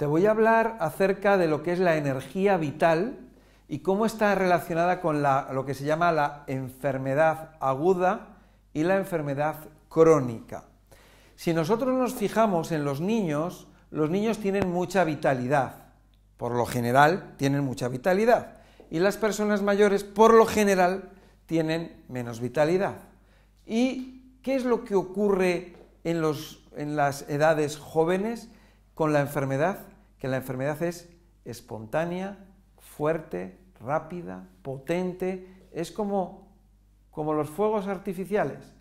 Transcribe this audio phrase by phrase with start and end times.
[0.00, 3.18] te voy a hablar acerca de lo que es la energía vital
[3.68, 8.38] y cómo está relacionada con lo que se llama la enfermedad aguda
[8.72, 9.56] y la enfermedad
[9.90, 10.64] crónica.
[11.36, 15.74] Si nosotros nos fijamos en los niños, los niños tienen mucha vitalidad,
[16.38, 18.56] por lo general tienen mucha vitalidad,
[18.90, 21.10] y las personas mayores, por lo general,
[21.44, 22.94] tienen menos vitalidad.
[23.66, 26.22] ¿Y qué es lo que ocurre en,
[26.78, 28.48] en las edades jóvenes
[28.94, 29.89] con la enfermedad?
[30.20, 31.08] Que la enfermedad es
[31.44, 32.38] espontánea,
[32.78, 36.48] fuerte, rápida, potente, es como,
[37.10, 38.74] como los fuegos artificiales.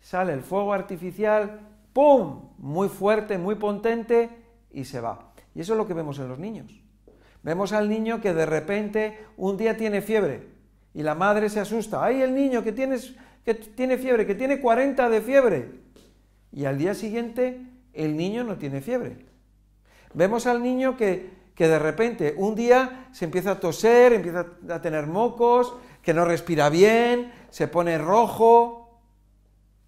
[0.00, 1.60] Sale el fuego artificial,
[1.92, 2.48] ¡pum!
[2.58, 4.30] Muy fuerte, muy potente
[4.72, 5.32] y se va.
[5.54, 6.82] Y eso es lo que vemos en los niños.
[7.42, 10.48] Vemos al niño que de repente un día tiene fiebre
[10.94, 12.02] y la madre se asusta.
[12.02, 15.80] ¡Ay, el niño que, tienes, que tiene fiebre, que tiene 40 de fiebre!
[16.52, 17.60] Y al día siguiente
[17.92, 19.29] el niño no tiene fiebre.
[20.14, 25.06] Vemos al niño que, de repente un día se empieza a toser, empieza a tener
[25.06, 28.98] mocos, que no respira bien, se pone rojo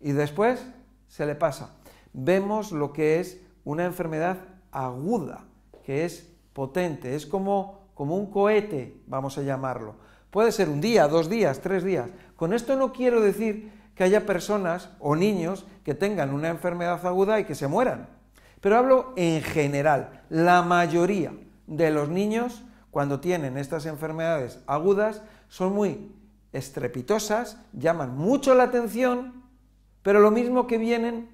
[0.00, 0.64] y después
[1.08, 1.74] se le pasa.
[2.12, 4.36] Vemos lo que es una enfermedad
[4.70, 5.44] aguda,
[5.84, 9.94] que es potente, es como, como un cohete, vamos a llamarlo.
[10.30, 12.10] Puede ser un día, dos días, tres días.
[12.36, 17.40] Con esto no quiero decir que haya personas o niños que tengan una enfermedad aguda
[17.40, 18.21] y que se mueran.
[18.62, 20.22] Pero hablo en general.
[20.30, 21.32] La mayoría
[21.66, 26.14] de los niños, cuando tienen estas enfermedades agudas, son muy
[26.52, 29.42] estrepitosas, llaman mucho la atención,
[30.02, 31.28] pero lo mismo que vienen,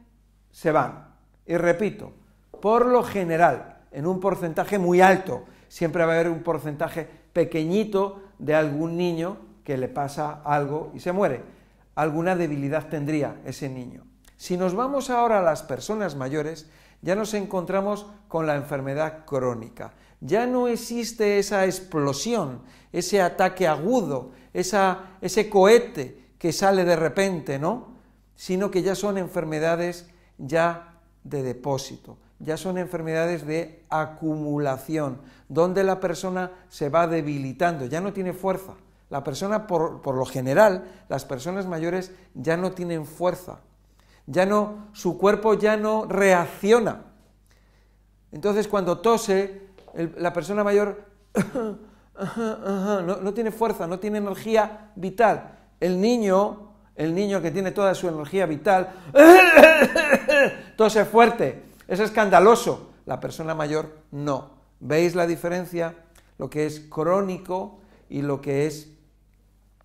[0.50, 1.08] se van.
[1.46, 2.14] Y repito,
[2.62, 8.22] por lo general, en un porcentaje muy alto, siempre va a haber un porcentaje pequeñito
[8.38, 11.42] de algún niño que le pasa algo y se muere.
[11.94, 14.04] Alguna debilidad tendría ese niño.
[14.38, 16.70] Si nos vamos ahora a las personas mayores,
[17.02, 19.94] ya nos encontramos con la enfermedad crónica.
[20.20, 27.98] Ya no existe esa explosión, ese ataque agudo, ese cohete que sale de repente, ¿no?
[28.34, 30.06] Sino que ya son enfermedades
[30.38, 38.00] ya de depósito, ya son enfermedades de acumulación, donde la persona se va debilitando, ya
[38.00, 38.74] no tiene fuerza.
[39.10, 43.60] La persona, por, por lo general, las personas mayores ya no tienen fuerza,
[44.28, 47.06] ya no, su cuerpo ya no reacciona.
[48.30, 49.68] Entonces cuando tose,
[50.16, 51.02] la persona mayor
[53.22, 55.58] no, tiene fuerza, no tiene energía vital.
[55.80, 58.92] El niño, el niño que tiene toda su energía vital,
[60.76, 62.90] tose fuerte, es escandaloso.
[63.06, 64.50] La persona mayor no.
[64.80, 65.94] ¿Veis la diferencia?
[66.36, 67.78] Lo que es crónico
[68.10, 68.90] y lo que es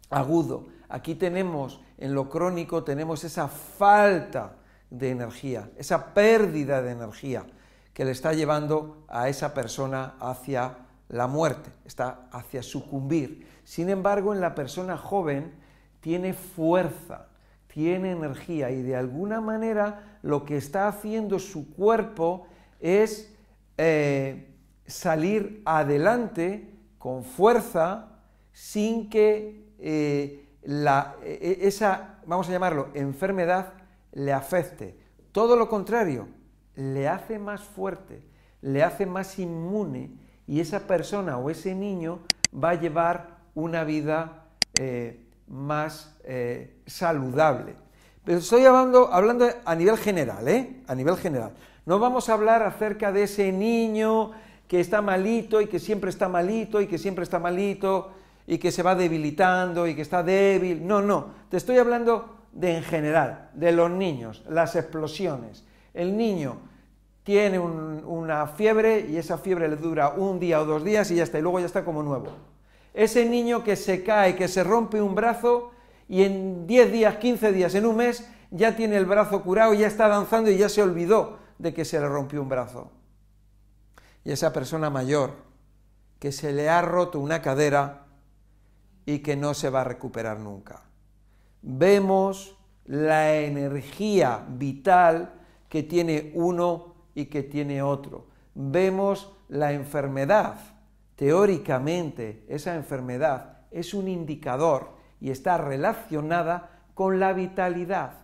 [0.09, 0.65] agudo.
[0.89, 4.55] Aquí tenemos en lo crónico tenemos esa falta
[4.89, 7.45] de energía, esa pérdida de energía
[7.93, 10.77] que le está llevando a esa persona hacia
[11.09, 13.47] la muerte, está hacia sucumbir.
[13.63, 15.53] Sin embargo, en la persona joven
[15.99, 17.27] tiene fuerza,
[17.67, 22.47] tiene energía y de alguna manera lo que está haciendo su cuerpo
[22.79, 23.33] es
[23.77, 24.55] eh,
[24.85, 28.09] salir adelante con fuerza
[28.51, 33.73] sin que eh, la, e, e, esa, vamos a llamarlo, enfermedad
[34.13, 34.97] le afecte.
[35.31, 36.27] Todo lo contrario,
[36.75, 38.23] le hace más fuerte,
[38.61, 40.11] le hace más inmune
[40.47, 42.19] y esa persona o ese niño
[42.53, 44.45] va a llevar una vida
[44.79, 47.75] eh, más eh, saludable.
[48.23, 50.81] Pero estoy hablando, hablando a nivel general, ¿eh?
[50.87, 51.51] A nivel general.
[51.85, 54.31] No vamos a hablar acerca de ese niño
[54.67, 58.11] que está malito y que siempre está malito y que siempre está malito
[58.45, 60.85] y que se va debilitando y que está débil.
[60.85, 65.63] No, no, te estoy hablando de en general, de los niños, las explosiones.
[65.93, 66.57] El niño
[67.23, 71.23] tiene una fiebre y esa fiebre le dura un día o dos días y ya
[71.23, 72.27] está, y luego ya está como nuevo.
[72.93, 75.71] Ese niño que se cae, que se rompe un brazo
[76.07, 79.87] y en 10 días, 15 días, en un mes, ya tiene el brazo curado, ya
[79.87, 82.91] está danzando y ya se olvidó de que se le rompió un brazo.
[84.23, 85.31] Y esa persona mayor
[86.19, 88.05] que se le ha roto una cadera,
[89.05, 90.83] y que no se va a recuperar nunca.
[91.61, 95.33] Vemos la energía vital
[95.69, 98.27] que tiene uno y que tiene otro.
[98.55, 100.55] Vemos la enfermedad.
[101.15, 108.23] Teóricamente, esa enfermedad es un indicador y está relacionada con la vitalidad.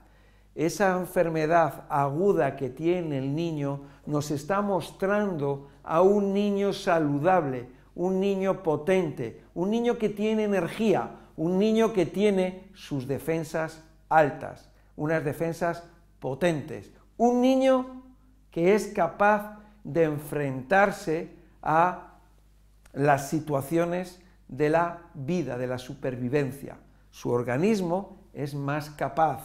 [0.55, 8.21] Esa enfermedad aguda que tiene el niño nos está mostrando a un niño saludable, un
[8.21, 15.25] niño potente, un niño que tiene energía, un niño que tiene sus defensas altas, unas
[15.25, 15.83] defensas
[16.21, 18.03] potentes, un niño
[18.51, 21.29] que es capaz de enfrentarse
[21.61, 22.19] a
[22.93, 26.77] las situaciones de la vida, de la supervivencia.
[27.11, 29.41] Su organismo es más capaz.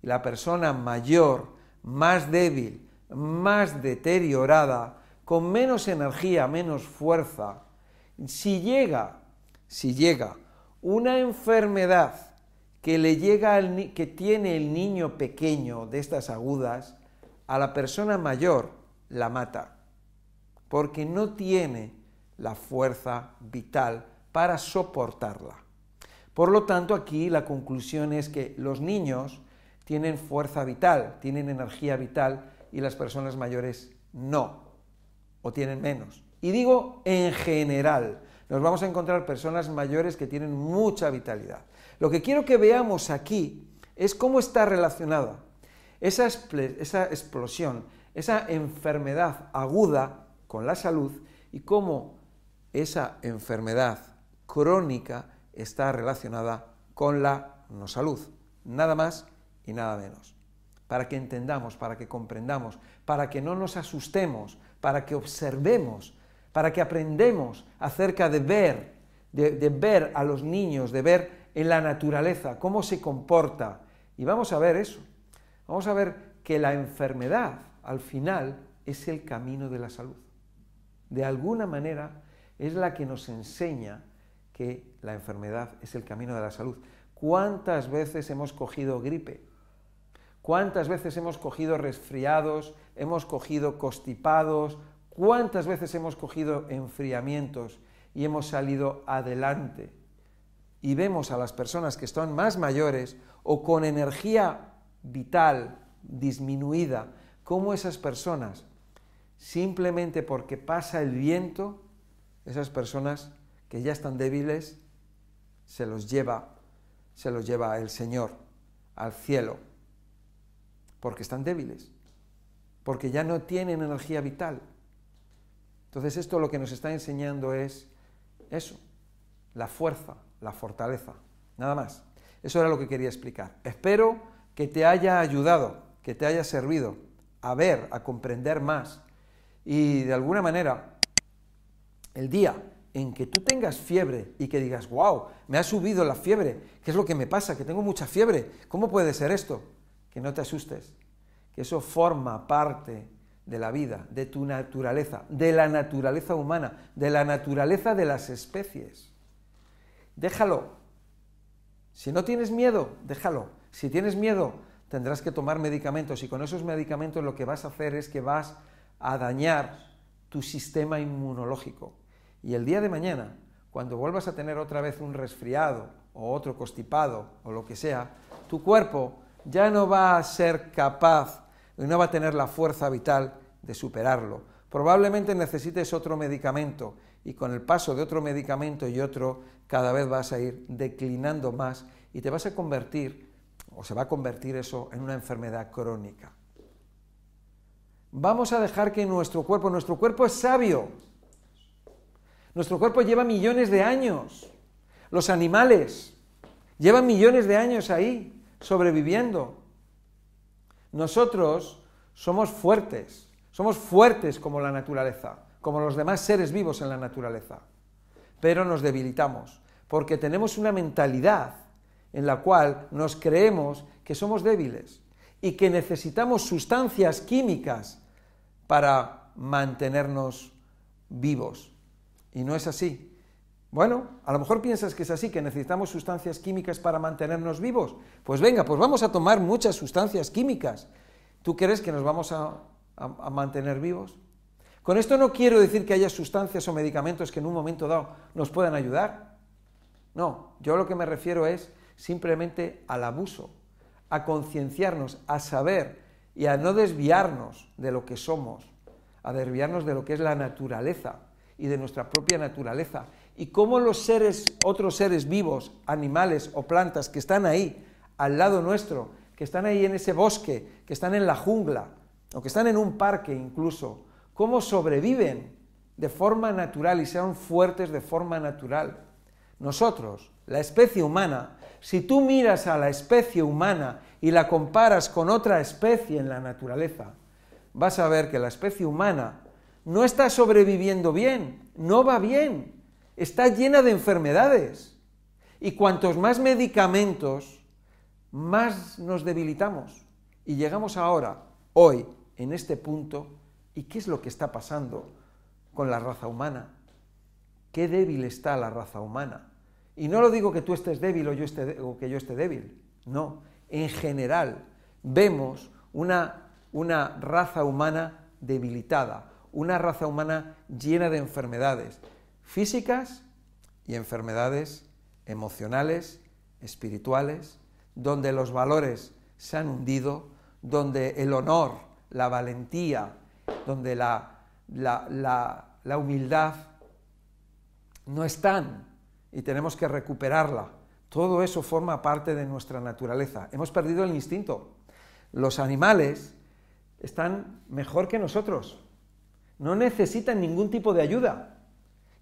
[0.00, 1.48] La persona mayor,
[1.82, 7.65] más débil, más deteriorada, con menos energía, menos fuerza,
[8.24, 9.20] si llega,
[9.66, 10.36] si llega
[10.80, 12.32] una enfermedad
[12.80, 16.96] que le llega al, que tiene el niño pequeño de estas agudas,
[17.46, 18.70] a la persona mayor
[19.08, 19.76] la mata,
[20.68, 21.92] porque no tiene
[22.38, 25.56] la fuerza vital para soportarla.
[26.34, 29.40] Por lo tanto, aquí la conclusión es que los niños
[29.84, 34.64] tienen fuerza vital, tienen energía vital y las personas mayores no,
[35.42, 36.25] o tienen menos.
[36.40, 41.60] Y digo en general, nos vamos a encontrar personas mayores que tienen mucha vitalidad.
[41.98, 45.40] Lo que quiero que veamos aquí es cómo está relacionada
[46.00, 47.84] esa, esa explosión,
[48.14, 51.12] esa enfermedad aguda con la salud
[51.52, 52.18] y cómo
[52.72, 53.98] esa enfermedad
[54.46, 58.20] crónica está relacionada con la no salud.
[58.64, 59.26] Nada más
[59.64, 60.34] y nada menos.
[60.86, 66.14] Para que entendamos, para que comprendamos, para que no nos asustemos, para que observemos,
[66.56, 68.94] para que aprendemos acerca de ver,
[69.30, 73.82] de, ver a los niños, de ver en la naturaleza cómo se comporta.
[74.16, 75.00] Y vamos a ver eso.
[75.66, 78.56] Vamos a ver que la enfermedad al final
[78.86, 80.16] es el camino de la salud.
[81.10, 82.22] De alguna manera
[82.58, 84.04] es la que nos enseña
[84.54, 86.78] que la enfermedad es el camino de la salud.
[87.12, 89.44] ¿Cuántas veces hemos cogido gripe?
[90.40, 94.78] ¿Cuántas veces hemos cogido resfriados, hemos cogido constipados?
[95.16, 97.78] ¿Cuántas veces hemos cogido enfriamientos
[98.14, 99.90] y hemos salido adelante?
[100.82, 107.14] Y vemos a las personas que están más mayores o con energía vital disminuida,
[107.44, 108.66] cómo esas personas,
[109.38, 111.82] simplemente porque pasa el viento,
[112.44, 113.32] esas personas
[113.70, 114.78] que ya están débiles,
[115.64, 116.56] se los lleva,
[117.14, 118.32] se los lleva el Señor
[118.96, 119.56] al cielo,
[121.00, 121.90] porque están débiles,
[122.84, 124.60] porque ya no tienen energía vital.
[125.86, 127.88] Entonces esto lo que nos está enseñando es
[128.50, 128.78] eso,
[129.54, 131.14] la fuerza, la fortaleza,
[131.56, 132.02] nada más.
[132.42, 133.56] Eso era lo que quería explicar.
[133.64, 134.18] Espero
[134.54, 136.96] que te haya ayudado, que te haya servido
[137.40, 139.00] a ver, a comprender más
[139.64, 140.98] y de alguna manera
[142.14, 142.54] el día
[142.94, 146.90] en que tú tengas fiebre y que digas, wow, me ha subido la fiebre, ¿qué
[146.90, 147.56] es lo que me pasa?
[147.56, 149.60] Que tengo mucha fiebre, ¿cómo puede ser esto?
[150.10, 150.94] Que no te asustes,
[151.54, 153.06] que eso forma parte
[153.46, 158.28] de la vida, de tu naturaleza, de la naturaleza humana, de la naturaleza de las
[158.28, 159.12] especies.
[160.16, 160.76] Déjalo.
[161.92, 163.48] Si no tienes miedo, déjalo.
[163.70, 164.54] Si tienes miedo,
[164.88, 168.20] tendrás que tomar medicamentos y con esos medicamentos lo que vas a hacer es que
[168.20, 168.56] vas
[168.98, 169.78] a dañar
[170.28, 171.94] tu sistema inmunológico
[172.42, 173.36] y el día de mañana,
[173.70, 178.10] cuando vuelvas a tener otra vez un resfriado o otro constipado o lo que sea,
[178.48, 179.14] tu cuerpo
[179.44, 181.45] ya no va a ser capaz
[181.78, 184.42] y no va a tener la fuerza vital de superarlo.
[184.70, 186.94] Probablemente necesites otro medicamento
[187.24, 191.52] y con el paso de otro medicamento y otro cada vez vas a ir declinando
[191.52, 193.32] más y te vas a convertir
[193.74, 196.32] o se va a convertir eso en una enfermedad crónica.
[198.12, 200.88] Vamos a dejar que nuestro cuerpo, nuestro cuerpo es sabio,
[202.56, 204.50] nuestro cuerpo lleva millones de años.
[205.10, 206.16] Los animales
[206.78, 209.58] llevan millones de años ahí, sobreviviendo.
[210.96, 211.82] Nosotros
[212.14, 217.60] somos fuertes, somos fuertes como la naturaleza, como los demás seres vivos en la naturaleza.
[218.40, 221.54] Pero nos debilitamos, porque tenemos una mentalidad
[222.14, 225.02] en la cual nos creemos que somos débiles
[225.42, 228.00] y que necesitamos sustancias químicas
[228.66, 230.54] para mantenernos
[231.10, 231.72] vivos.
[232.32, 233.15] Y no es así.
[233.76, 237.94] Bueno, a lo mejor piensas que es así, que necesitamos sustancias químicas para mantenernos vivos.
[238.24, 240.88] Pues venga, pues vamos a tomar muchas sustancias químicas.
[241.42, 242.54] ¿Tú crees que nos vamos a,
[243.30, 244.16] mantener vivos?
[244.82, 248.08] Con esto no quiero decir que haya sustancias o medicamentos que en un momento dado
[248.34, 249.36] nos puedan ayudar.
[250.14, 253.50] No, yo lo que me refiero es simplemente al abuso,
[254.08, 256.00] a concienciarnos, a saber
[256.34, 258.64] y a no desviarnos de lo que somos,
[259.22, 261.16] a desviarnos de lo que es la naturaleza
[261.58, 263.04] y de nuestra propia naturaleza.
[263.36, 267.84] Y cómo los seres, otros seres vivos, animales o plantas que están ahí,
[268.16, 271.88] al lado nuestro, que están ahí en ese bosque, que están en la jungla,
[272.34, 275.54] o que están en un parque incluso, cómo sobreviven
[275.96, 278.98] de forma natural y sean fuertes de forma natural.
[279.58, 285.30] Nosotros, la especie humana, si tú miras a la especie humana y la comparas con
[285.30, 287.14] otra especie en la naturaleza,
[287.72, 289.40] vas a ver que la especie humana
[289.84, 292.72] no está sobreviviendo bien, no va bien,
[293.16, 294.96] está llena de enfermedades.
[295.58, 297.64] Y cuantos más medicamentos,
[298.30, 300.06] más nos debilitamos.
[300.44, 301.42] Y llegamos ahora,
[301.72, 302.06] hoy,
[302.36, 303.26] en este punto,
[303.74, 305.12] ¿y qué es lo que está pasando
[305.74, 306.74] con la raza humana?
[307.72, 309.48] Qué débil está la raza humana.
[309.96, 312.82] Y no lo digo que tú estés débil o, yo esté, que yo esté débil,
[313.06, 313.42] no.
[313.70, 314.64] En general,
[315.02, 321.98] vemos una, una raza humana debilitada, una raza humana llena de enfermedades
[322.46, 323.22] físicas
[323.86, 324.88] y enfermedades
[325.26, 326.20] emocionales,
[326.60, 327.58] espirituales,
[327.94, 330.28] donde los valores se han hundido,
[330.62, 331.72] donde el honor,
[332.10, 333.12] la valentía,
[333.66, 334.38] donde la,
[334.68, 336.54] la, humildad
[338.06, 338.86] no están
[339.32, 340.70] y tenemos que recuperarla.
[341.08, 343.48] Todo eso forma parte de nuestra naturaleza.
[343.52, 344.76] Hemos perdido el instinto.
[345.32, 346.34] Los animales
[347.00, 348.84] están mejor que nosotros.
[349.58, 351.55] No necesitan ningún tipo de ayuda.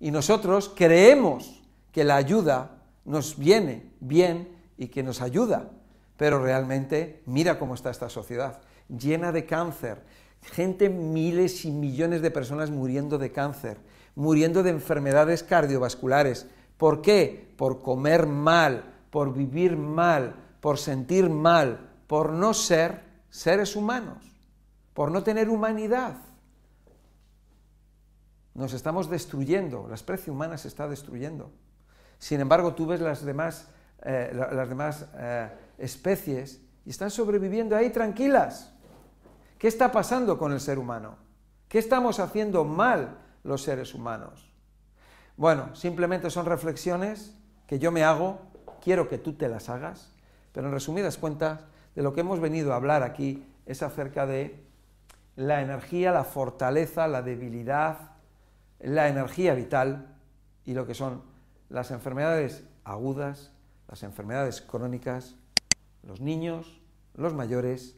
[0.01, 5.71] Y nosotros creemos que la ayuda nos viene bien y que nos ayuda.
[6.17, 10.03] Pero realmente mira cómo está esta sociedad, llena de cáncer,
[10.43, 13.79] gente, miles y millones de personas muriendo de cáncer,
[14.15, 16.47] muriendo de enfermedades cardiovasculares.
[16.77, 17.53] ¿Por qué?
[17.57, 24.25] Por comer mal, por vivir mal, por sentir mal, por no ser seres humanos,
[24.93, 26.17] por no tener humanidad.
[28.55, 31.51] Nos estamos destruyendo, la especie humana se está destruyendo.
[32.19, 33.69] Sin embargo, tú ves las demás,
[34.03, 38.73] eh, las demás eh, especies y están sobreviviendo ahí tranquilas.
[39.59, 41.17] ¿Qué está pasando con el ser humano?
[41.69, 44.53] ¿Qué estamos haciendo mal los seres humanos?
[45.37, 47.35] Bueno, simplemente son reflexiones
[47.67, 48.39] que yo me hago,
[48.83, 50.13] quiero que tú te las hagas,
[50.53, 51.61] pero en resumidas cuentas,
[51.95, 54.65] de lo que hemos venido a hablar aquí es acerca de
[55.37, 58.14] la energía, la fortaleza, la debilidad,
[58.85, 60.17] la energía vital
[60.65, 61.23] y lo que son
[61.69, 63.53] las enfermedades agudas,
[63.89, 65.37] las enfermedades crónicas,
[66.03, 66.81] los niños,
[67.15, 67.97] los mayores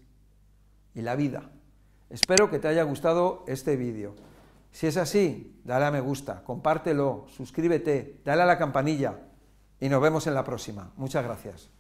[0.95, 1.51] y la vida.
[2.11, 4.15] Espero que te haya gustado este vídeo.
[4.71, 9.19] Si es así, dale a me gusta, compártelo, suscríbete, dale a la campanilla
[9.81, 10.93] y nos vemos en la próxima.
[10.97, 11.76] Muchas gracias.